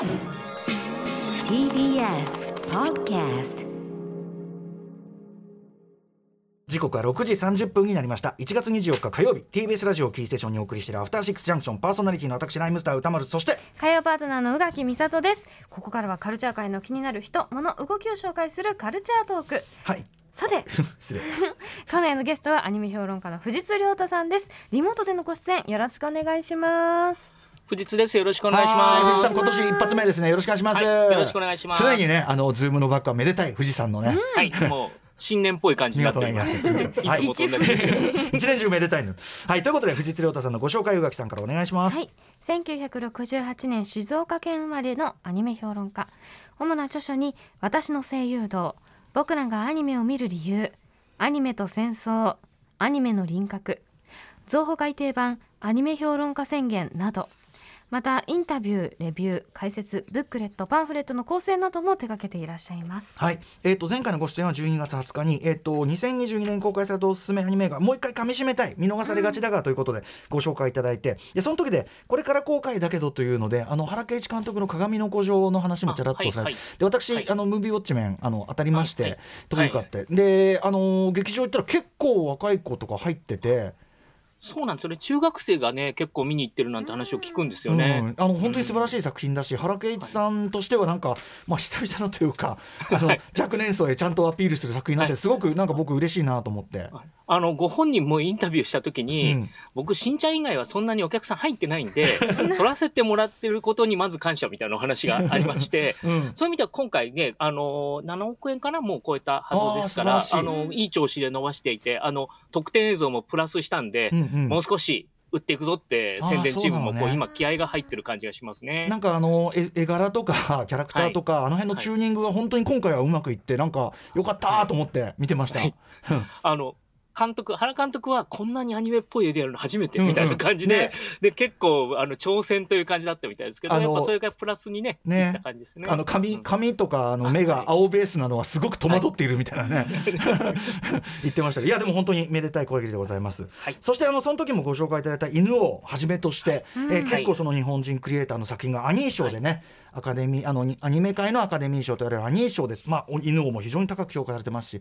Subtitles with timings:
[0.00, 0.08] TBS
[2.70, 3.66] Podcast
[6.66, 8.34] 時刻は6時30分になりました。
[8.38, 15.44] 1月24日火曜日 TBS ラジオキーステーションにお送りしているアフターシックスジャンクションパーソナリティの私ライムスター歌丸そして火曜パートナーの宇垣美里です。
[15.68, 19.64] ここからはカルチャー界の気になる人物動きを紹介するカルチャートーク。
[19.84, 20.06] はい。
[20.32, 20.64] さて
[20.98, 21.20] 失礼。
[21.92, 24.46] 今夜のゲストはアニメ評論家の藤津亮太さんです。
[24.70, 27.39] リモートでのご出演よろしくお願いします
[27.70, 28.18] 藤津です。
[28.18, 29.28] よろしくお願いします。
[29.28, 36.56] 藤さん今年一発目ですねよろしくお願いします、はいよろしくお願いします常にねあのズームのバックはめでたい富士山のね、はい、もう新年っぽい感じになっております。
[36.56, 37.96] いつ見事なもと同じですけど。
[38.36, 39.14] 一年中めでたいの
[39.46, 42.10] はいということで藤津亮太さんのご紹介宇垣さんからお願いします、はい
[42.48, 46.08] 1968年静岡県生まれのアニメ評論家
[46.58, 48.76] 主な著書に私の声優道
[49.12, 50.72] 僕らがアニメを見る理由
[51.18, 52.36] アニメと戦争
[52.78, 53.82] アニメの輪郭
[54.48, 57.28] 造法改訂版アニメ評論家宣言など
[57.90, 63.14] またインタビューレビュー解説ブックレットパンフレットの構成なども手掛けていらっしゃいます。
[63.16, 77.28] はい、えー、と前回のご出演は12月20日に、えー、と2022年公開されたおすすめアニメがもう一回噛み締めたい見逃されがちだがということでご紹介いただいて、でその時でこれから公開だけどというのであの原敬一監督の鏡の古城の話もちらっとされて、あはいはいで私、はい。
[77.28, 79.70] あのムービーウォッチメンあの当たりまして、はいはい。
[79.70, 83.72] とかって、であの劇場行ったら結構若い子とか入ってて。
[84.40, 84.96] そうなんですよね。
[84.96, 88.00] 中学生がね、結構見に行ってるなんて話を聞くんですよね。
[88.02, 92.56] うん、あの本当に素晴らしい作品だし、原敬一さんとしてはなんか、まあ久々のというか、
[92.90, 95.16] あの 若年層へちゃんとアピールする作品になって、はい。
[95.18, 96.88] すごくなんか僕嬉しいなと思って。
[97.32, 99.50] あのご本人もインタビューした時に、うん。
[99.76, 102.18] 僕新茶以外はそんなにお客さん入ってないんで
[102.58, 106.32] 撮らせてもらってることにまず感謝みたいなお話がありましてうん。
[106.34, 114.48] そういう意味では今回ねあの7億円かなもう超えたはずですからあのいい調子で伸ばしていてあの特典映像もプラスしたんで、うんうん。
[114.48, 118.88] もう少し打っていくぞって宣伝チームもこう今気合が入ってる感じがしますね。
[118.88, 125.60] なんかあの絵絵柄とか キャラクターとか、あの辺のチューニングが本当に今回はうまくいってなんか良かったと思って見てました。
[126.42, 126.74] あの
[127.20, 130.08] 監督原監督はこんなにアニメっぽい絵でやるの初めてうんうん。
[130.08, 130.92] みたいな感じで,、ね。
[131.20, 135.36] で結構あの挑戦という感じだったみたいですけどあのやっぱそれがプラスにねね。
[135.38, 135.86] い感じですね。
[135.88, 136.42] あの髪うん。
[136.42, 137.46] 髪とかあの目はい。
[137.46, 139.86] が青ベースなのはすごく戸惑っているみたいなね、
[141.22, 141.68] 言ってましたけど。
[141.68, 143.76] いやでも本当にめでたい声でございます、はい。
[143.80, 154.80] そしてあのその時もご紹介いただいた犬をはじめとして、うんえー結構その日本人クリエイターの作品がアニー賞でね、アカデミーあのにアニメ界のアカデミー賞と言われるアニー賞で、まあ、お犬王も非常に高く評価されてますし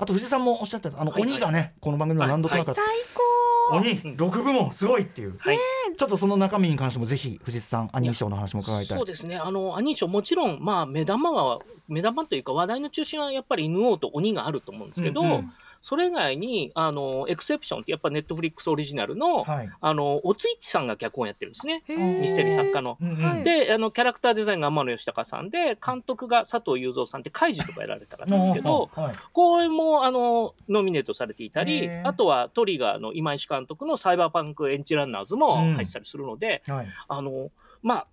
[0.00, 1.30] あと藤井さんもおっしゃってたあの、はいはい。
[1.32, 3.76] 鬼がねこの番組の何度となかった、最高。
[3.76, 5.58] 鬼6部門すごいっていう、はい。
[5.96, 8.98] ちょっとその中身に関してもぜひ藤井さんアニー賞の話も伺いたい。
[8.98, 15.52] そうですね、あのアニー賞、もちろん、まあ、目玉は、目玉というか、話題の中心はやっぱり犬王と鬼があると思うんですけど、うんうん
[15.82, 19.70] それ以外に、あのエクセプションって、やっぱネットフリックスオリジナルの、はい。
[19.80, 22.98] あのおついちさんが脚本やってるんですね、ミステリー作家の。
[23.00, 29.14] うんであのキャラクターデザインが天野義隆さんで監督が佐藤雄三さんって怪獣とかやられた方なんですけどはい。
[29.32, 35.74] これもあのノミネートされていたりあとはトリガーの今石監督のサイバーパンクエンチランナーズもうん。
[35.74, 36.86] 入ってたりするので、はい。
[37.08, 37.50] あの
[37.82, 38.06] まあ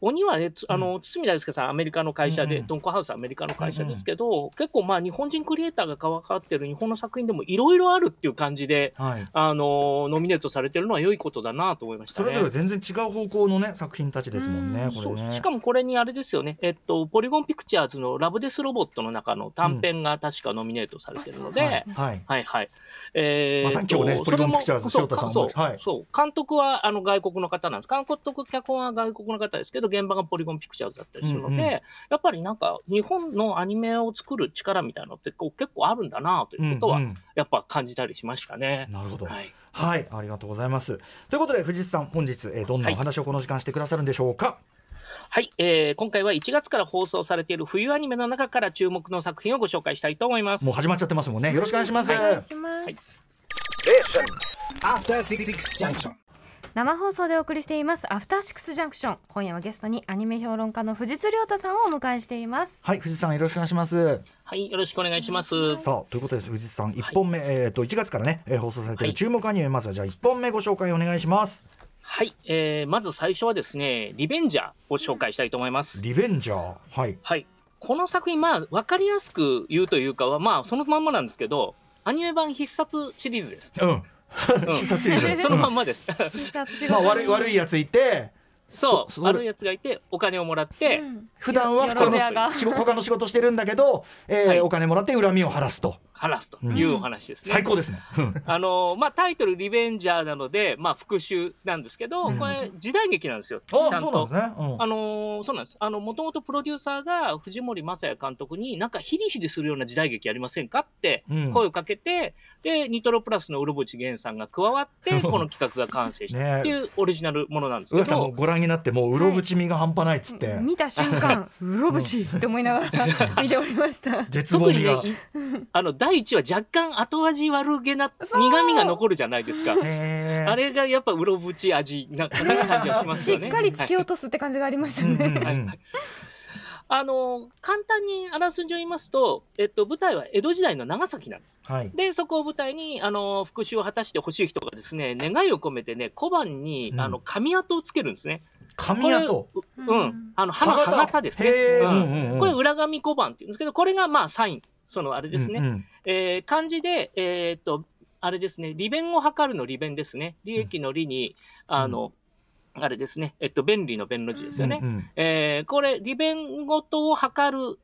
[0.00, 2.66] 鬼はね、つあの堤大輔さん、アメリカの会社で、うんうん。
[2.66, 9.26] ドンコハウス、アメリカの会社ですけど、結構、まあ、日本人クリエイターが関わってる日本の作品でもいろいろあるっていう感じで、はい。
[9.32, 12.28] あのノミネートされてるのは良いことだなと思いましたね。
[12.28, 15.14] それぞれ全然違う方向のね作品たちですもんねうん。
[15.14, 15.34] ね。
[15.34, 21.84] しかもこれにあれですよね、えっと、ポリゴンピクチャーズのラブデスロボットの中の短編が確かノミネートされてるので、はい。
[21.94, 22.22] はい。
[22.26, 22.70] はいはい。
[23.14, 25.78] えーまさに今日ねとポリゴンピクチャーズそれも塩田さんもそうはい。
[25.82, 26.16] そう。
[26.16, 27.88] 監督はあの外国の方なんです。
[27.88, 31.64] 監督、脚本は外国の方ですけど、現場がポリゴンピクチャーズだったりするので、うんうん。
[31.70, 31.80] や
[32.16, 37.14] っぱりなんか日本のアニメを作る力みたいなのってこう結構あるんだなということは、うんうん。
[37.34, 38.88] やっぱ感じたりしましたね。
[38.90, 39.26] なるほど。
[39.26, 39.52] はい。
[39.72, 40.98] はいありがとうございます。
[41.28, 44.58] ということで藤井さん本日えーどんなお話をこの時間してくださるんでしょうか？
[45.28, 50.64] はい、えー今回は1月から放送されている冬アニメの中から注目の作品をご紹介したいと思います。
[50.64, 51.52] もう始まっちゃってますもんね。
[51.52, 52.12] よろしくお願いします。
[52.12, 52.44] お願い。
[52.46, 52.96] します、はい。
[54.80, 55.44] After Six
[55.78, 56.25] Junction.
[56.76, 59.18] 生放送でお送りしていますアフターシックスジャンクション。
[59.28, 62.78] 今夜はゲストにアニメ評論家の藤津亮太さんをお迎えしています。
[62.82, 64.20] はい藤井さんよろしくお願いします。
[64.44, 65.76] はい、よろしくお願いします。
[65.76, 66.50] さあということです。
[66.50, 71.64] 藤井さん一本目、えっ、と1月からね、えー放送されている注目アニメ、まずはじゃあ一本目ご紹介お願いします。
[72.02, 76.02] はい、えーまず最初はですね、リベンジャーを紹介したいと思います。
[76.02, 76.74] リベンジャー？
[76.90, 77.16] はい。
[77.22, 77.46] はい、
[77.80, 81.74] この作品、まあ、わかりやすく言うというかは、まあ、そのまんまなんですけど、
[82.04, 83.72] アニメ版必殺シリーズです。
[83.80, 84.02] うんうん
[84.74, 86.06] 必殺シリーズそのまんまです。
[86.90, 88.30] まあ悪い悪いやついて
[88.68, 94.60] そう、そ悪いやつがいて、お金をもらって、うん普段は普通の仕事他の仕事してるんだけど、えーはい。
[94.60, 95.94] お金もらって恨みを晴らすと。
[96.12, 97.52] 話すというお話ですね。
[97.52, 98.00] 最高ですね。
[98.18, 98.42] うん。
[98.46, 102.38] あのまあ、タイトル「リベンジャー」なので、まあ、復讐なんですけど、うん。
[102.38, 103.60] これ時代劇なんですよ。
[103.60, 103.98] ちあゃんと。
[104.00, 104.54] そうなんですね。
[104.58, 104.82] うん。
[104.82, 105.76] あのーそうなんです。
[105.78, 111.52] あの、もともとプロデューサーが藤森正也監督に、なんかヒリヒリするような時代劇やりませんかってうん。
[111.52, 129.72] 声をかけて、で、ニトロプラスのうろぶち源さんが加わって、この企画が完成したっていうオリジナルものなんですけ宇垣さんもど、ご覧になってもううろぶちみが半端ないっつって、見た瞬間うろぶちって思いながら見ておりました 絶望特にね味が。、いあの、第一話若干後味悪げな苦味が残るじゃないですか。
[129.72, 129.76] あ
[130.56, 132.46] れがやっぱうろぶち味な感
[132.82, 133.48] じがしますしよね。
[133.48, 135.78] っかり突きはい落とすって感じがありましたね。
[136.88, 141.60] あの簡単にあらすじを言いますと、えっと、舞台は江戸時代の長崎なんです。
[141.66, 141.90] はい。
[141.90, 148.42] で、そこを舞台に、あの、復讐を果たしてほしい人がですね、願いを込めてね、小判に、うんあの、紙跡をつけるんですね。
[148.76, 149.28] 髪跡。
[149.28, 150.32] これううん。
[150.36, 151.50] あの、歯歯型ですね。
[152.38, 154.62] これ、裏紙小判って言うんですけど、これが、まあ、サイン。
[154.86, 155.60] その、あれですね。
[155.60, 157.84] うんうんえー漢字で、えーっと、
[158.20, 160.36] あれですね、利便を図るの利便ですね。
[160.44, 161.34] 利益の利に、
[161.66, 162.12] あの、
[162.74, 164.78] あれですね、えっと、便利の便の字ですよね。
[164.82, 167.28] うんうんえーこれ、利便ごとを図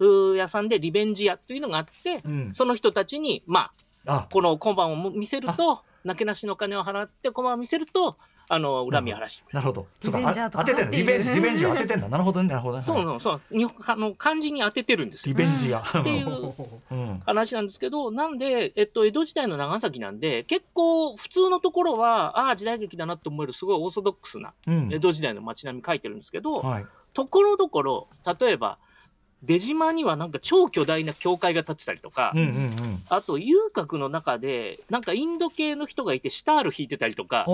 [0.01, 3.73] る屋さんで利便寺屋というのがあって、うんその人たちに、ま
[4.07, 8.19] あ、あこの今晩を見せると、なけなしの金を払って、今晩を見せると、
[8.55, 9.43] あの恨みを晴らし。
[9.51, 9.87] なるほど。
[9.99, 10.95] そうか当ててんだ。
[10.95, 12.09] リベンジ、リベンジを当ててんだ。
[12.11, 12.51] なるほどね。
[12.51, 15.39] なるほどそうそうそう、にあの漢字に当ててるんですリよ。
[15.39, 15.83] ベンジや。
[15.83, 16.55] っていう
[16.91, 26.87] うん話なんですけど、なんで、えっと、江戸時代の長崎なんで、結構、普通のところは、ああ、時代劇だなって思える、すごいオーソドックスなうん江戸時代の街並み書いてるんですけど、はい。
[27.15, 28.09] ところどころ、
[28.39, 28.77] 例えば、
[29.43, 33.03] 出島にはなんか超巨大な教会が建ってたりとか、うんうんうん。
[33.09, 37.45] あと遊郭の中で、なんかインド系の人がいて、シタール弾いてたりとか、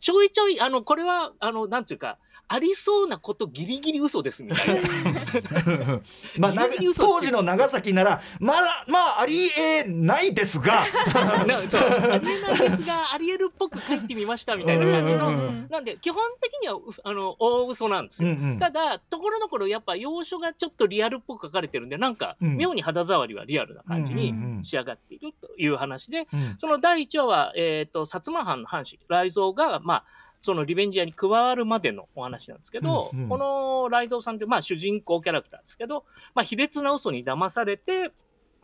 [0.00, 2.18] ちょいちょい、あの、これは、あの、なんていうか、
[2.48, 6.00] ありそうなことギリギリ嘘ですみたいな。
[6.36, 6.68] まあ、
[6.98, 10.84] 当時の長崎ならまだまあありえないですが
[11.46, 15.28] なそうありえないですが、ありえるっぽく書いてみましたみたいな感じの。
[15.28, 18.28] うんうんうんなんで、基本的には、うあの、大嘘なんですよ。
[18.28, 22.56] うんうんただ、ところどころやっぱ要所がちょっとリアルっぽく書かれてるんで、なんか、うん。
[22.56, 24.34] 妙に肌触りはリアルな感じに
[24.64, 26.56] 仕上がっているという話で、うん。
[26.58, 30.04] その第1話は、えっ、と、薩摩藩の藩士、雷蔵が、まあ、
[30.42, 33.28] そのリベンジャーに加わるまでのお話なんですけど、うんうん。
[33.28, 36.04] この雷蔵さんって、まあ、主人公キャラクターですけど、
[36.34, 38.10] まあ、卑劣な嘘に騙されて、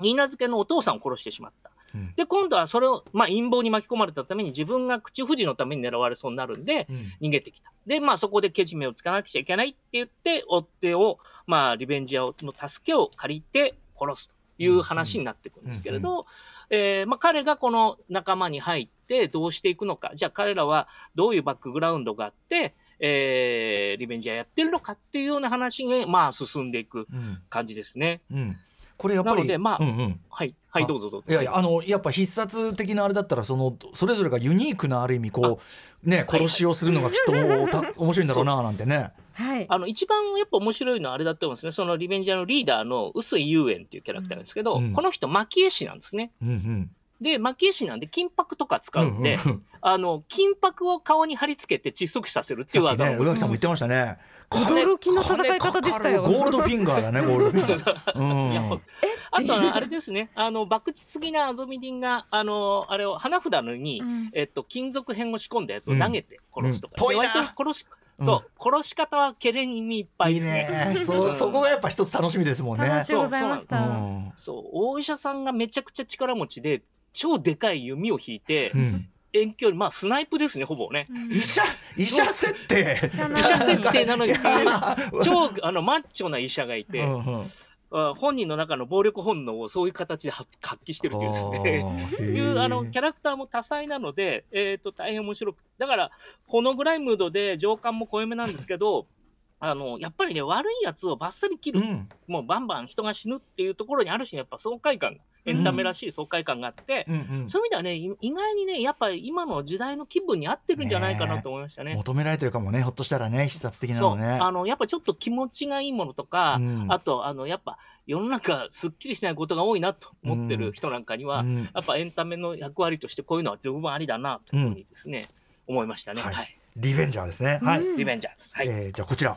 [0.00, 1.70] 新名付けのお父さんを殺してしまった。
[1.98, 2.14] うん。
[2.16, 7.12] で、今度はそれを、まあ、陰謀に巻き込まれたために自分が口不治のために狙われそうになるんで、うん。
[7.20, 7.72] 逃げてきた。
[7.86, 16.26] で、まあ、そこでけじめをつかなくちゃいけないって言って、追っ手を、まあ、リベンジャーの助けを借りて殺すという話になっていくんですけれど、
[16.70, 27.38] えーまあ、彼がこの仲間に入ってどうしていくのか、じゃあ彼らはどういうバックグラウンドがあって、えーリベンジャーやってるのかっていうような話に、まあ、進んでいくうん。
[27.48, 28.20] 感じですね。
[28.30, 28.56] うん
[28.98, 31.26] これやっぱりなのでまあうんうんはい、はい、あどうぞどうぞ。
[31.30, 35.60] いやいやあのやっぱ必殺的なあれだったらそのそれぞれがユニークなある意味こ
[36.04, 39.12] うねはい殺しをするのがきっとた 面白いんだろうななんてね。
[39.38, 39.66] はい。
[39.68, 46.32] あの一番やっぱ面白いのはあれだと思うんですね、そのリベンジャーのリーダーの臼井雄炎っていうキャラクターなんですけど、うんこの人、蒔絵師なんですね。
[46.42, 54.18] うんうんで、蒔絵師なんで金箔とか使うんで、うんうんあの金箔を顔に貼り付けて窒息死させるっていう技を持つ宇垣さんも言ってましたね。
[54.50, 58.12] 驚きの戦い方でしたよゴールドフィンガーだねゴールドフィンガー。
[58.18, 58.82] うん。
[59.30, 64.30] あとはあれですね、あの博打次なアゾミディンが、あのあれを花札のに、うん。
[64.32, 67.06] えっと、金属片を仕込んだやつを投げて殺すとか、うん。
[67.06, 67.28] ぽいな。
[67.28, 67.86] 割と殺し、
[68.20, 70.94] そう、殺し方はけれん味いっぱいいいですね。
[70.94, 70.98] ね。
[71.04, 72.86] そそこがやっぱ一つ楽しみですもんね。
[72.86, 73.66] 楽しゅうございましう。
[73.66, 73.78] た。
[73.80, 74.32] ん。
[74.36, 76.82] そう、大医者さんがめちゃくちゃ力持ちで、
[77.18, 79.08] 超でかい弓を引いて、うん。
[79.32, 81.04] 遠距離、まあスナイプですね、ほぼね。
[81.10, 81.32] うん。
[81.32, 81.62] 医者
[81.96, 83.00] 医者設定。
[83.02, 84.34] 医者設定なのに、
[85.24, 87.04] 超あのマッチョな医者がいて、
[87.90, 91.84] 本人の中の暴力本能をそういう形で発発揮してるというですね。
[92.22, 96.10] いうあのキャラクターも多彩なので、えー、と大変面白くだから
[96.46, 99.06] ほの暗いムードで情感も濃いめなんですけど
[99.58, 102.08] あのやっぱりね悪いやつをバッサリ切る、うん。
[102.28, 111.94] もうバンバン人が死ぬっていうところにある種やっぱ爽快感がエンタメらしい爽快感があって、うんうんそういう意味ではねい意外にねやっぱり今の時代の気分に合ってるんじゃないかなと思いましたね。
[111.94, 114.24] 求められてるかもねひょっとしたらね必殺的なのね。
[114.26, 125.28] あのやっぱちょっと気持ちがいいものとか、うんあとあのやっぱ世の中すっきりしないことが多いなと思ってる人なんかには、うんやっぱエンタメの役割としてこういうのは十分ありだなというふうにですね、
[125.66, 126.22] 思いましたね。
[126.22, 126.48] ははいい。
[126.76, 127.58] リベンジャーですね。
[127.62, 127.80] はい。
[127.80, 128.50] うんリベンジャーズ。
[128.54, 128.68] はい。
[128.68, 129.36] えーじゃあこちら。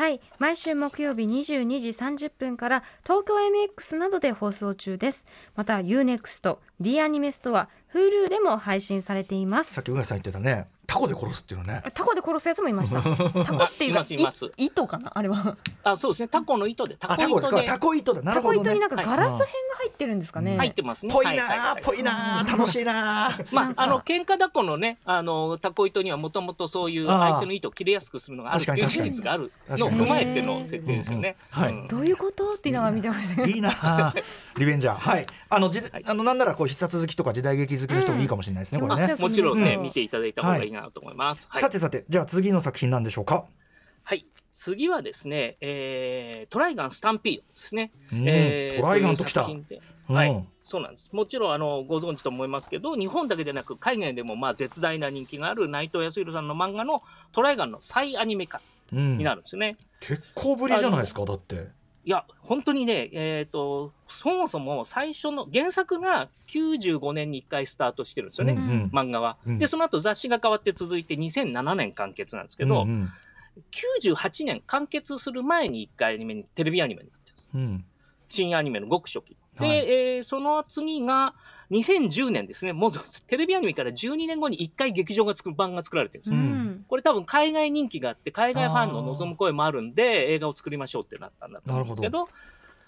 [0.00, 0.22] はい。
[0.38, 5.26] 毎週木曜日22時30分から東京 MX などで放送中です。
[5.54, 9.74] また UNEXT、D アニメストア、Hulu でも配信されています。
[9.74, 10.66] さっき宇垣さん言ってたね。
[10.90, 11.84] タコで殺すっていうのね。
[11.94, 13.00] タコで殺すやつもいました。
[13.44, 14.04] タコっていういか
[14.56, 15.12] 糸かな？
[15.14, 15.56] あれは。
[15.84, 16.28] あそうですね。
[16.28, 17.64] タコの糸でタコ糸で。
[17.64, 18.22] タコ糸だ。
[18.22, 18.70] なるタコほどね。
[18.70, 19.46] 糸になんかガラス片が
[19.78, 20.54] 入ってるんですかね。
[20.54, 20.58] うん。
[20.58, 21.12] 入ってますね。
[21.14, 23.46] ぽいなぽいなー楽しいなー。
[23.54, 31.36] まあ、あの喧嘩だこのね、あのタコ糸にはもともとそういう相手の糸を切れやすくするのがあるっていう事実があるのを踏まえての設定ですよね。
[31.56, 31.68] うんうん。
[31.68, 31.72] はい。
[31.72, 31.88] うん。
[31.88, 32.50] どういうこと？
[32.50, 33.42] って言いながら見てました。
[33.42, 33.48] ね。
[33.48, 34.24] いいなー。
[34.56, 34.98] リベンジャー。
[34.98, 35.26] はい。
[35.48, 36.04] あのじはい。
[36.04, 38.88] あのなんならこう必殺好きとか時代劇好きの人もいいかもしれないですね、うん。
[38.88, 39.14] これね。
[39.18, 41.46] あもちろんね、うん見ていただいた方がいいなと思います。
[41.50, 41.62] はい。
[41.62, 43.44] さてさてじゃあ次の作品なんでしょうか、
[44.04, 44.26] はい。
[44.52, 47.92] 次はですね、えートライガンスタンピードですね。
[48.12, 49.42] うんえートライガンときた。
[49.42, 49.80] いう作品で。
[50.08, 50.16] うん。
[50.16, 51.10] はい、そうなんです。
[51.12, 58.60] もちろんあのご存知と思いますけど、日本だけでなく海外でもまあ絶大な人気がある内藤康弘さんの漫画のトライガンの再アニメ化
[58.92, 59.76] うんになるんですよね。
[60.00, 61.68] 結構ぶりじゃないですかだって
[62.10, 69.36] いや、本当にね、えっ、と、そもそも最初の原作が95年に1回スタートしてるんですよね、うんうん漫画は。
[69.46, 73.08] うんで、その後雑誌が変わって続いて2007年完結なんですけど、うんうん
[73.72, 77.48] 98年完結する前に1回アニメに、テレビアニメになってるんです。
[77.54, 77.84] うん
[78.28, 79.36] 新アニメのごく初期。
[79.60, 81.34] で、はいえーその次が
[81.70, 82.92] 2010年ですね、もう
[83.28, 86.36] テレビアニメから12年後に1回劇場が作る版が作られてるんですよ。
[86.36, 86.84] うん。
[86.88, 92.28] これ多分海外人気があって、海外ファンの望む声もあるんで、映画を作りましょうってなったんだと思うんですけど、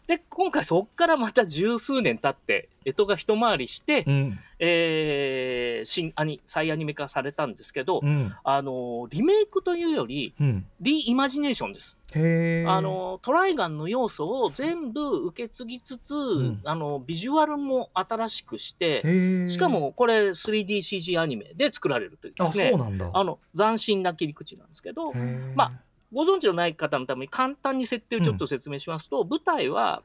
[0.06, 4.38] で、今回そこからまた十数年経って、干支が一回りして、うん。
[4.58, 8.32] えー新アニ、再アニメ化されたんですけど、うん。
[8.44, 10.66] あの、リメイクというより、うん。
[10.80, 11.98] リイマジネーションです。
[12.14, 16.60] あの、トライガンの要素を全部受け継ぎつつ、ん。
[16.64, 22.70] あの、ビジュアルも新しくして、しかもこれ 3DCG アニメで作られるというであすね。
[22.70, 23.10] そう、なんだ。
[23.12, 25.12] あの、斬新な切り口なんですけど、
[25.54, 25.70] まあ
[26.12, 30.02] ご存知のない方のために簡単に設定をちょっと説明しますと、舞台は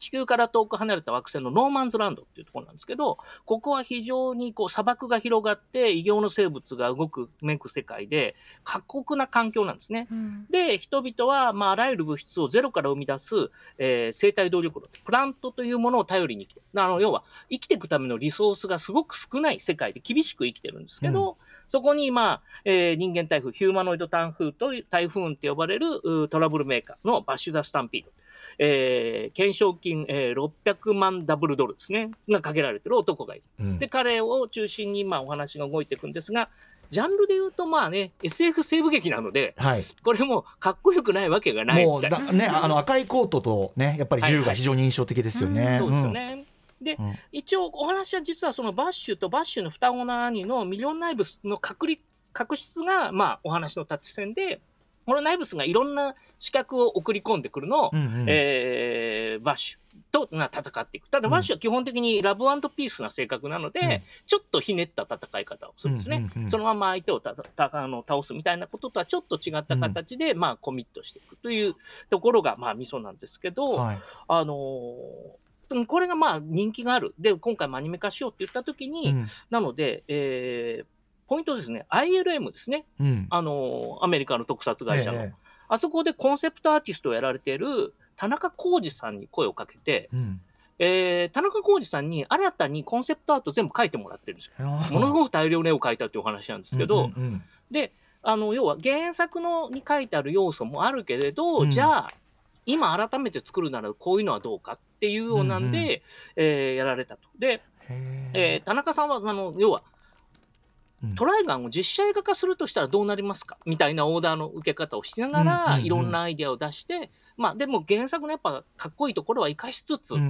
[0.00, 8.34] 地球から遠く離れた惑星のノーマンズランドっていうところなんですけど、ここは非常にこう砂漠が広がって異形の生物がうごめく世界で
[8.64, 10.08] 過酷な環境なんですね。
[10.10, 10.46] うん。
[10.50, 13.34] で、人々は、まあ、あらゆる物質をゼロから生み出す、
[13.78, 21.36] えー生態動力炉、プラントというものを頼りに生きてあの、要は、生きていくためのリソースがすごく少ない世界で厳しく生きてるんですけど、
[21.72, 28.10] そこに、まあ、えー人間台風、ヒューマノイド台風という、台風って呼ばれるうトラブルメーカーのバッシュ・ザ・スタンピード。
[28.58, 33.44] えー懸賞金、えー600万ダブルドルですね、がかけられてる男がいる。
[33.58, 36.50] うんで、彼を中心に、まあ、お話が動いていくんですが、
[36.90, 42.00] ジャンルで言うと、まあね、SF 西部劇なので、はいこれもかっこよくないわけがないも。
[42.00, 46.44] うだねあの赤いコートとねやっぱり銃が非常に印象的ですよね、そうですよね。
[46.82, 47.14] で、うん。
[47.32, 54.60] 一応お話は実はそのバッシュとバッシュの双子の兄のミリオンナイブスの確率確執が、まあ、お話のタッチ戦で、
[55.06, 58.26] このナイブスがいろんな資格を送り込んでくるのを、うんうん。
[58.28, 61.08] えーバッシュとが戦っていく。
[61.08, 64.02] ただ、バッシュは基本的にラブピースな性格なので、うん。
[64.26, 66.16] ちょっとひねった戦い方をするんですね。
[66.16, 71.74] うんうんうんそのまま相手をたたあの倒すみたいなこととはちょっと違った形で、まあ、コミットしていくという
[72.10, 73.98] ところが、まあ、ミソなんですけど、はい。
[74.28, 75.41] あのーうん
[75.86, 77.14] これがまあ人気がある。
[77.18, 79.26] で、今回もアニメ化しようって言ったときに、うん。
[79.50, 80.86] なので、えー
[81.28, 83.26] ポイントですね、ILM ですね、うん。
[83.30, 85.32] あのーアメリカの特撮会社の、え
[85.68, 90.40] あそこでコンセプトアーティストをやられている田中浩二さんに声をかけて、えうん。
[90.78, 94.68] えー田中浩二さんに新たにコンセプトアート全部書いてもらってるんですよ。
[94.68, 101.70] ものすごく大量の絵を描いたっていうお話なんですけど、うんうんうんで、あの、要は原作のに書いてある要素もあるけれど、うん。
[101.70, 102.10] じゃあ、
[102.66, 106.00] 今改めて作るならこういうのはどうかっていうようなんで、うんうん。
[106.36, 107.28] えーやられたと。
[107.36, 109.82] で、へえー田中さんは、あの、要は、
[111.02, 111.14] うん。
[111.16, 113.58] トライガンを実写映画化するとしたらどうなりますか？
[113.66, 120.20] みたいなオーダーの受け方をしながら、うんうんうんいろんなアイデアを出して、まあでも原作のやっぱかっこいいところは生かしつつ、うん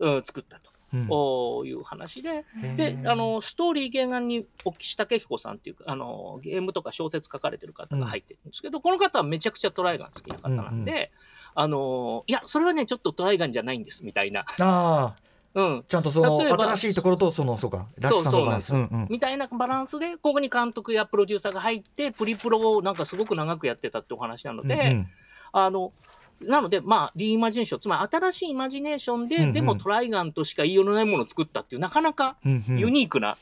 [0.00, 0.16] うん。
[0.16, 0.70] うん作ったと。
[0.92, 1.06] うん。
[1.08, 4.44] おいう話で、へでーあのストーリー原案に
[4.76, 15.14] 岸武彦さんっていうかあのゲームとか小説書かれてる方が入ってるんですけど、この方はめちゃくちゃトライガン好きな方なんで、うんあのいやそれはねちょっとトライガンじゃないんですみたいな、あ
[15.54, 15.78] うん。
[15.78, 18.72] あ、ちゃんとその新しいところとそのそうからしさのバランス。
[19.08, 25.08] みたいなバランスでここに監督やプロデューサーが入ってプリプロをなんかすごく長くやってたってお話なので、うん
[25.52, 25.92] あの
[26.40, 32.78] なので、まあ、リイマジネーション、つまり新しいイマジネーションで、うんうんでもトライガンとしか言いようのないものを作ったっていう、なかなかうんうん。
[32.78, 33.36] ユニークな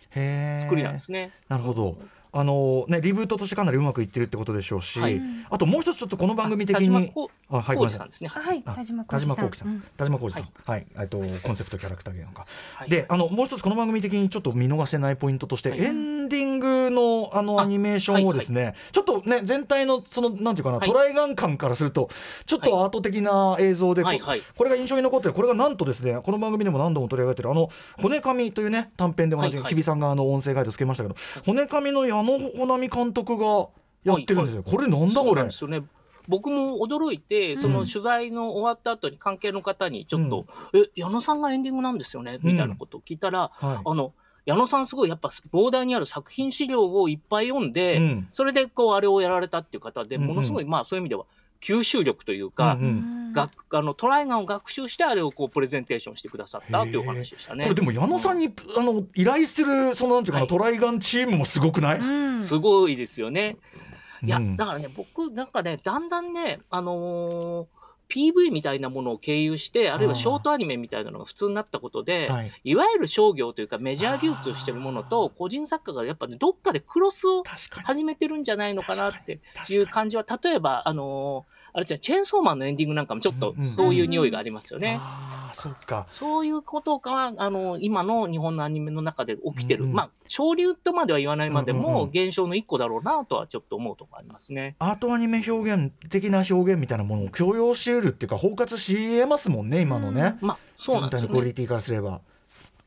[0.58, 1.32] 作りなんですね。
[1.48, 1.96] なるほど。
[2.32, 5.20] あのねリブートとしてかなりうまくいってるってことでしょうし、はい。
[5.50, 7.98] あともう一つちょっとこの番組的田島にこあはいごめんなさい。
[7.98, 8.28] 浩二さんですね。
[8.28, 9.84] はいあ田島浩二さん、うん。
[9.96, 12.46] 田島浩二さん、はい、えっとコンセプトキャラクター芸能家。
[12.74, 12.90] はい。
[12.90, 15.80] で、あのもう一つこの番組的にちょっと見逃せないポイントとして、はい。
[15.80, 20.88] エンディングのあのあアニメーションをですね、ちょっとね全体のそのなんていうかな、はい。
[20.88, 22.10] トライガン感からすると
[22.46, 24.42] ちょっとアート的な映像で、こはいはい。
[24.56, 25.34] これが印象に残ってる。
[25.34, 29.72] これがなんとですねこの番組でも何度も取り上げてるあの骨髪というね短編で同じはいはい。
[29.72, 31.16] 日比さんがあの音声ガイドつけましたけど、
[31.46, 33.68] 骨髪の矢野穂波監督が
[34.04, 34.62] やってるんですよ。
[34.62, 35.44] これなんだこれ？
[35.44, 35.82] ですよね。
[36.28, 42.38] 僕も驚いて、その取材の終わった後に関係の方にちょっと、え、矢野さんがエンディングなんですよね？
[42.42, 43.78] みたいなことを聞いたら、はい。
[43.82, 44.12] あの、
[44.44, 48.28] 矢野さんすごいやっぱ膨大にある作品資料をいっぱい読んで、うん。
[48.30, 50.28] それでこうあれをやられたっていう方で、うんうん。
[50.28, 51.24] ものすごい、まあそういう意味では
[51.60, 53.32] 吸収力というか、うんうん。
[53.32, 57.64] 学あのトライガンを学習してあれをこうプレゼンテーションしてくださったっていうお話でしたね。
[57.64, 60.48] これでも矢野さんに、あの依頼するそのなんていうかな、はい。
[60.48, 62.04] トライガンチームもすごくない、う
[62.36, 62.40] ん。
[62.42, 63.56] すごいですよね。
[64.22, 67.77] いや、うんだからね、僕、なんかね、だんだんね、あのー
[68.08, 77.42] PV みたいなものを経由して、あるいはショートアニメみたいなのが普通になったことで、はい、いわゆる商業というかメジャー流通してるものと、個人作家がやっぱね、どっかでクロスを
[77.84, 84.98] 始めてるんじゃないのかなって確いう感じは、例えば、あのーあれじゃチェーンソーマンのエンディングなんかもちょっとうんうんそういう匂いがありますよね。
[85.00, 86.06] ああそっか。
[86.08, 89.96] そういうことが、あの、今の日本のアニメの中で起きてる、うんうん。
[89.96, 92.10] まあ、潮流とまでは言わないまでうんうんも、うん。
[92.10, 94.76] 現象の一個だろうなとはちょっと思うところありますね。
[94.78, 101.28] アートアニメ表現的な表現みたいなものを強要し得るっていうか包括し得ますもんね今のね、まあ、そうなんですね。
[101.28, 102.20] 全体のクオリティからすれば。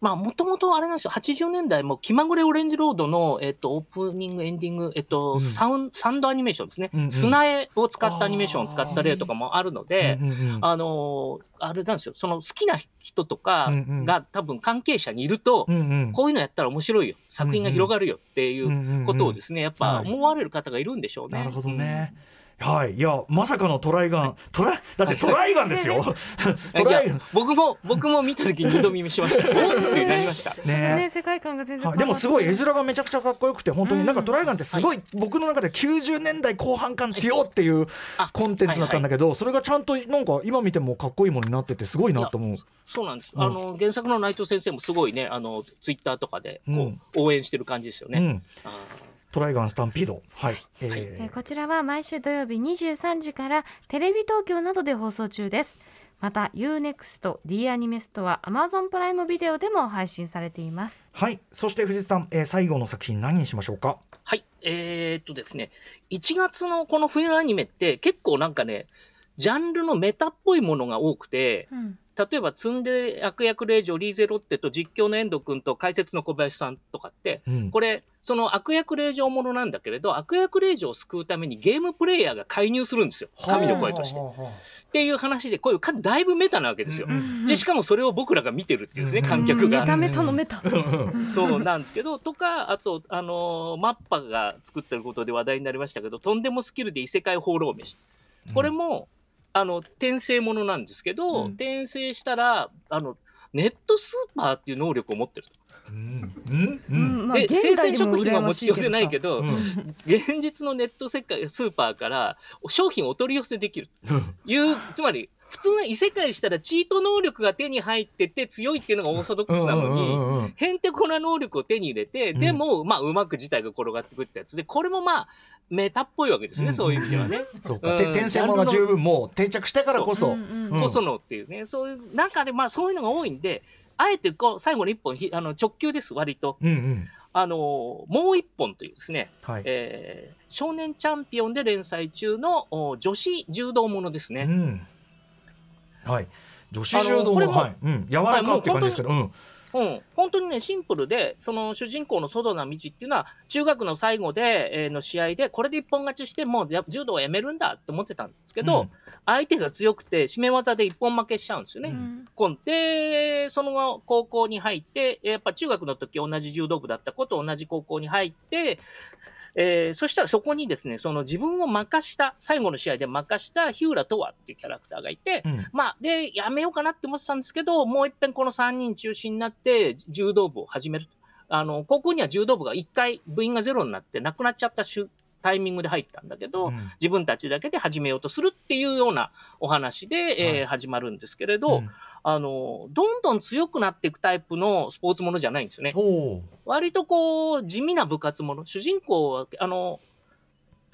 [0.01, 6.89] まあ、もともとあれなんですよ、80年代も気まぐれオレンジロードの、えっと、オープニング、エンディング、えっと、うんサウン、サンドアニメーションですね。
[6.91, 13.71] うんうん砂絵を使ったアニメーションを使った例とかもあるので、うんうんうんあのあれなんですよ、その好きな人とか
[14.03, 18.59] が多分関係者にいると、うんうんこういうのやったら面白いよ、作品が広がるよってい
[19.03, 21.37] うことをですね、やっぱ思われる方がいるんでしょうね。
[21.37, 22.15] なるほどね。
[22.61, 26.03] はい、いや、まさかのトライガン、トライ、だってトライガンですよ。
[26.73, 27.21] トいやライガン。
[27.33, 29.43] 僕も、僕も見たときに二度耳しました。
[29.49, 30.55] おっってなりました。
[30.65, 31.09] ねね。
[31.09, 37.87] 世界観が全然はい、でもすごい絵面がめちゃくちゃかっこよくて本当にうんなんかトライガンってすごい僕の中で90年代後半感強っていう
[38.17, 42.57] あコンテンツだったんだけどそれがちゃんとなんか今見てもかっこいいものになっててすごいなと思う。
[42.87, 43.31] そうなんです。
[43.33, 48.19] うんあの、原作の内藤先生もすごいね、あの、ツイッターとかで、こう、うん応援してる感じですよね。
[48.19, 48.71] うん、あ
[49.31, 50.21] トライガンスタンピード。
[50.35, 50.93] はい、えー。
[51.23, 55.79] えーこちらは毎週土曜日23時からテレビ東京などで放送中です。
[56.19, 61.09] また UNEXT、D アニメストア、Amazon プライムビデオでも配信されています。
[61.13, 61.39] はい。
[61.51, 63.97] そして藤井さん、えー最後の作品何にしましょうか？
[64.23, 64.45] はい。
[64.61, 65.71] えーっとですね、
[66.11, 68.85] 1月のこの冬のアニメって結構なんかね、
[69.38, 83.29] ジャンルのメタっぽいものが多くて、うん例えば、ツンデレ悪役令嬢リーゼロッテと実況の遠藤君と解説の小林さんとかって、うんこれ、その悪役令嬢ものなんだけれど、悪役令嬢を救うためにゲームプレイヤーが介入するんですよ。
[83.43, 84.19] 神の声として。
[84.19, 87.07] っていう話で、こういうかだいぶメタなわけですよ。
[87.09, 89.87] うんで、しかもそれを僕らが見てるっていうですね、うん観客がメ。
[89.87, 90.61] タメタのメタ
[91.33, 97.97] そうなんですけど、とか、あと、あのーマッパが作ってることで話題になりましたけど、とんでもスキルで異世界放浪飯。
[98.53, 99.07] これも、
[99.53, 101.51] あの、転生ものなんですけど、うん。
[101.51, 103.18] 転生したら、あの、
[103.53, 105.48] ネットスーパーっていう能力を持ってる。
[105.90, 106.81] うん。
[106.90, 107.33] うん。
[107.33, 109.50] で、現生鮮食品は持ち寄せないけど、うん。
[110.05, 112.37] 現実のネット世界スーパーから
[112.70, 113.90] 商品をお取り寄せできる。
[114.46, 125.27] いう、つまり、普通の異世界したらチート能力が手に入ってて強いっていうのがオーソドックスなのに、へんてこな能力を手に入れて、うんでも、まあ、うまく事態が転がってくってやつで、これもまあ、
[125.70, 127.46] メタっぽいわけですね、うんそういう意味ではね。
[127.66, 130.37] そうか、うんて転生ものが十分もう定着したからこそ。
[130.79, 133.61] こそのっていうね、そういう中で、まあ、そういうのが多いんで、
[133.98, 136.57] あえてこう最後の一本ひあの直球です、割と。
[136.61, 137.55] うんうんあの
[138.09, 139.64] もう一本というですね、はい。
[139.66, 144.42] えー少年チャンピオンで連載中のお女子柔道ものですね。
[144.42, 144.87] うん。
[146.05, 146.27] はい。
[146.72, 147.75] 女子柔道も、あのこれもはい。
[147.81, 148.07] うん。
[148.09, 149.31] 柔らかって感じですけど、うん。
[149.74, 158.90] うん、本当にね、シンプルで、その主人公のソドナ道っていうのは、中学の最後で、えーの試合で、これで一本勝ちして、もうや柔道はやめるんだって思ってたんですけど、うん
[159.24, 161.90] 相手が強くて、締め技で一本負けしちゃうんですよね。
[161.90, 168.79] うんで、その後、高校に入って、やっぱ中学の時同じ柔道部だった子と同じ高校に入って、
[169.55, 175.68] えーそしたらそこにですね、その自分を任した、最後の試合で任した日浦とわっていうキャラクターがいて、うん。
[175.74, 181.07] まあ、で、やめようかなって思ってたんですけど、もう一遍この3人中心になって柔道部を始める。
[181.50, 184.83] あの、高校には柔道部が1回部員がゼロになってなくなっちゃった
[185.41, 191.89] タイミングで入ったんだけど、うん自分たちだけで始めようとするっていうようなお話で、えーはい始まるんですけれど、うん
[192.23, 195.93] あの、どんどん強くなっていくタイプのスポーツものじゃないんですよね。
[196.65, 198.65] 割とこう、地味な部活もの。
[198.65, 199.99] 主人公は、あの、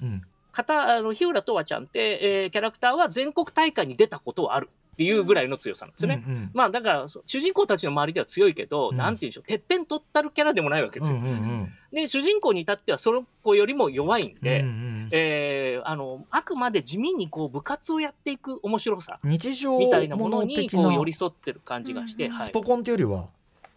[0.00, 0.22] うん。
[0.52, 4.70] 片あの日浦とわちゃんって、えーキャラクターは全国大会に出たことはある
[5.04, 6.22] いうぐらいの強さなんですよね。
[6.26, 11.18] うんうんまあだから主人公たちの周りでは強いけど、うんなんていうんでしょう、てっぺん取ったるキャラでもないわけですよ。
[11.18, 23.28] うんうんで、主人公に至ってはその子よりも弱いんうんで、うんうんえーあのあくまで地味にこう部活をやっていく面白さ日常みたいなものにこう寄り添ってる感じがして、うんはいスポコンっていうよりは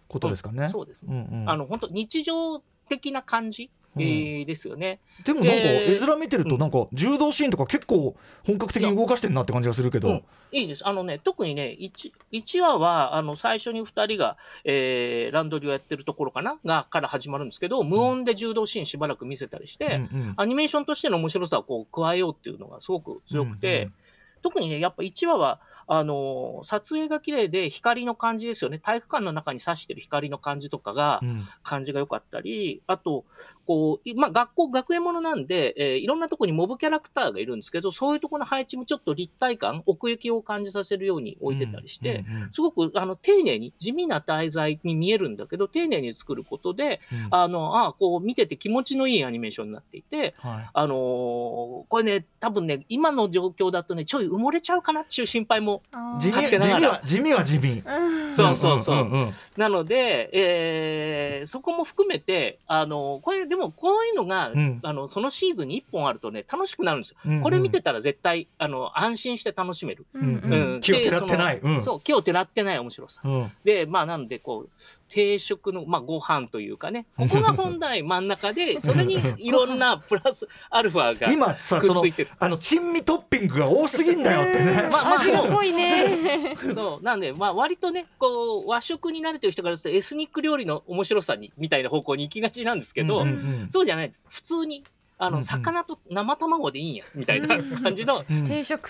[0.07, 0.69] ことですかね。
[0.71, 1.27] そうですね。
[1.31, 4.99] うんうんあの本当日常的な感じ、ですよね。
[5.25, 10.09] でもなんかえー絵面見てるとなんか柔道シーンとか結構本格的に動かしてんなって感じがするけど。
[10.09, 10.23] うん。
[10.53, 10.87] いいです。
[10.87, 16.57] あのね、特にね、1, 1話は、あの、最初に2人が、えーランドリーをやってるところかな？
[16.65, 19.93] が、から始まるんですけど、無音で柔道シーンしばらく見せたりして、うん。
[19.93, 19.95] う
[20.31, 23.93] んアニメーションとしての面白さをこう加えようっていうのがすごく強くて、うんうん
[24.41, 28.79] 特にね、やっぱ1話は、あのー撮影が綺麗で光の感じですよね。
[28.79, 31.47] 体育館の中に差してる光の感じとかが、うん。
[31.63, 33.25] 感じが良かったり、あと、
[33.65, 47.27] こう、いまあ、学校、学園ものなんで、えーいろんなところにモブキャラクターがいるんですけど、そういうところの配置もちょっと立体感、奥行きを感じさせるように置いてたりして、うんうんすごくあの丁寧に、地味な題材に見えるんだけど、丁寧に作ることで、うん。
[47.31, 50.69] あの、あこう見てて気持ちのいいアニメーションになっていて、はい。
[50.73, 55.81] あのーこれね、多分ね、今の状況だとね、ちょい埋もれちゃうかなっていう心配も。
[56.19, 57.83] 地味地味は地味は地味。
[57.85, 59.09] うんそうそうそう。
[59.57, 64.79] なので、えーそこも含めて、あのこれ、でもこういうのが、うん。
[64.83, 67.17] あのそのシーズンに1本あるとね、楽しくなるんですよ。
[67.25, 67.41] うんうん。
[67.41, 70.05] これ見てたら絶対、あの安心して楽しめる。
[70.13, 70.53] うんうん。
[70.53, 71.59] うん気をてらってない。
[71.59, 71.81] うん。
[71.81, 73.21] そう、気をてらってない面白さ。
[73.23, 73.51] うん。
[73.63, 74.69] で、まあ、なんで、こう、
[75.11, 82.29] 定食の、まあ、ご飯というかね、ここが本来 真ん中で、それにいろんな プラスアルファが今さそのくっついてる。
[82.39, 84.87] あの珍味トッピングが多すぎんだよってね。
[84.89, 86.55] まあまあ味が濃いね。
[86.73, 94.11] そう、なんで、まあ、割とね、こう、和食に慣れてる人からすると、エスニック料理の面白さに、みたいな方向に行きがちなんですけど、うんうんそうじゃない。
[94.29, 94.83] 普通に、
[95.17, 97.47] あの、うんうん魚と生卵でいいんや、みたいな
[97.81, 98.89] 感じの、うん定食。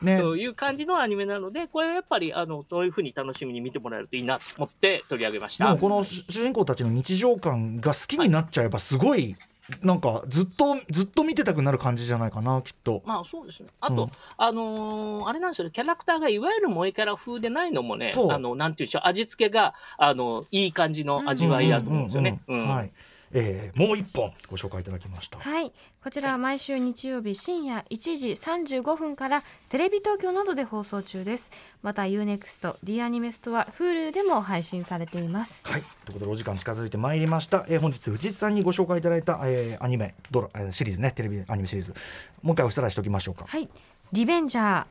[0.00, 5.76] ねそういう感じのアニメなので、これはやっぱり、あの、そういうふうに楽しみに見てもらえるといいなと思って取り上げました。
[5.76, 9.36] この主主人公たちの日常感が好きになっちゃえばすごい
[9.82, 13.02] なんかずっとずっと見てたくなる感じじゃないかなきっと。
[13.04, 13.68] まあそうですね。
[13.80, 22.40] あと、うんあのーあれなんですよね、キャラクターがいわゆる萌えキャラ風でないのもねあの、なんていうんでしょう、味付けが、あの、いい感じの味わいだと思うんですよね。
[22.46, 22.92] はい。
[23.38, 24.32] えーもう一本。
[24.48, 25.38] ご紹介いただきました。
[25.38, 25.70] はい、
[26.02, 31.50] こちらは毎週日曜日深夜1時35分からテレビ東京などで放送中です。
[31.82, 35.60] また UNEXT、D アニメストア、Hulu でも配信されています。
[35.64, 41.12] はい、ということでお時間近づいてまいりました、えー本日藤井さんにご紹介いただいた、えーアニメドラ、えーシリーズね。
[41.12, 41.94] テレビアニメシリーズ。
[42.42, 43.44] もう一回おさらいしておきましょうか。
[43.46, 43.68] はい、
[44.12, 44.86] リベンジャー、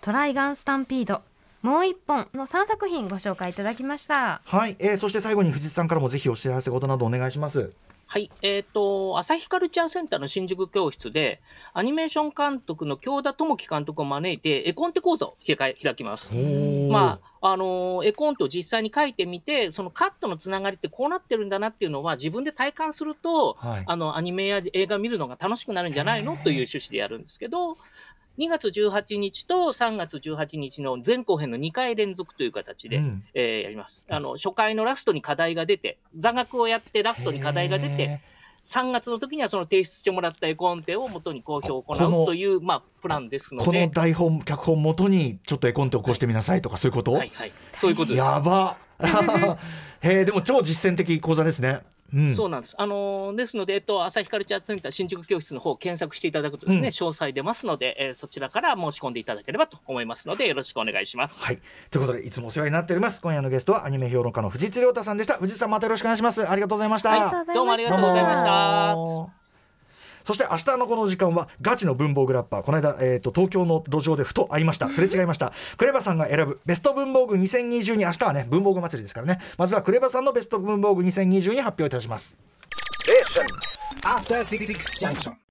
[0.00, 1.20] トライガンスタンピード、
[1.62, 4.40] もう一本の3作品ご紹介いただきました。
[4.44, 7.72] はい、えーそして最後に藤井さんからもぜひお知らせ事などお願いします
[8.06, 8.28] はい。
[8.42, 11.40] えっ、と、朝日カルチャーセンターの新宿教室で、
[11.72, 16.28] アニメーション監督の京田智樹監督を招いて、絵コンテ講座を開きます。
[16.90, 26.36] まあ、あのー絵コンテを実際に書いてみて、そのカットのつながりってこうなってるんだなっていうのは自分で体感すると、はいあの、アニメや映画見るのが楽しくなるんじゃないの？
[26.36, 27.78] という趣旨でやるんですけど、
[28.40, 33.24] 2月18日と3月18日の前後編の2回連続という形で、うん。
[33.34, 34.04] えーやります。
[34.08, 38.20] あの、初回のラストに課題が出て、座学をやってラストに課題が出て、へ
[38.64, 48.18] 3月の時にはその提出してもらった絵コンテを元に公表を行うという、まあ、プランですーこのので、台本脚本元にちょっと絵コンテを起こしてみなさいとか、そういうこと、はいはい、そういうことです。
[48.18, 48.78] やば。
[50.02, 51.80] へえでも超実践的講座ですね
[52.14, 52.34] うん。
[52.34, 52.74] そうなんです。
[52.76, 56.92] あのーですので、えっと、朝日カルチャーセンター新宿教室の方を検索していただくとですね、うん。
[56.92, 61.42] 詳細出ますので、えーそちらから申し込んでいただければと思いますので、よろしくお願いします。
[61.42, 61.58] はい。
[61.90, 63.20] ということでいつもお世話になっております。
[63.20, 65.34] 今夜のゲストはアニメ評論家の藤津亮太さんでした。
[65.34, 66.48] 藤津さんまたよろしくお願いします。
[66.48, 67.54] ありがとうございました、ありがとうござい。
[67.54, 68.44] どうもありがとうございまし
[69.34, 69.39] た
[70.24, 72.62] そして明日のこの時間はガチの文房具ラッパー。
[72.62, 74.90] この間、えー、と東京の路上でふと会いました。
[74.90, 75.52] すれ違いました。
[75.76, 79.40] クレバさんが選ぶベスト文房具2020に明日はね文房具祭りですからね。
[79.56, 82.36] まずはクレバさんのベスト文房具2020に発表いたします。
[83.08, 83.12] え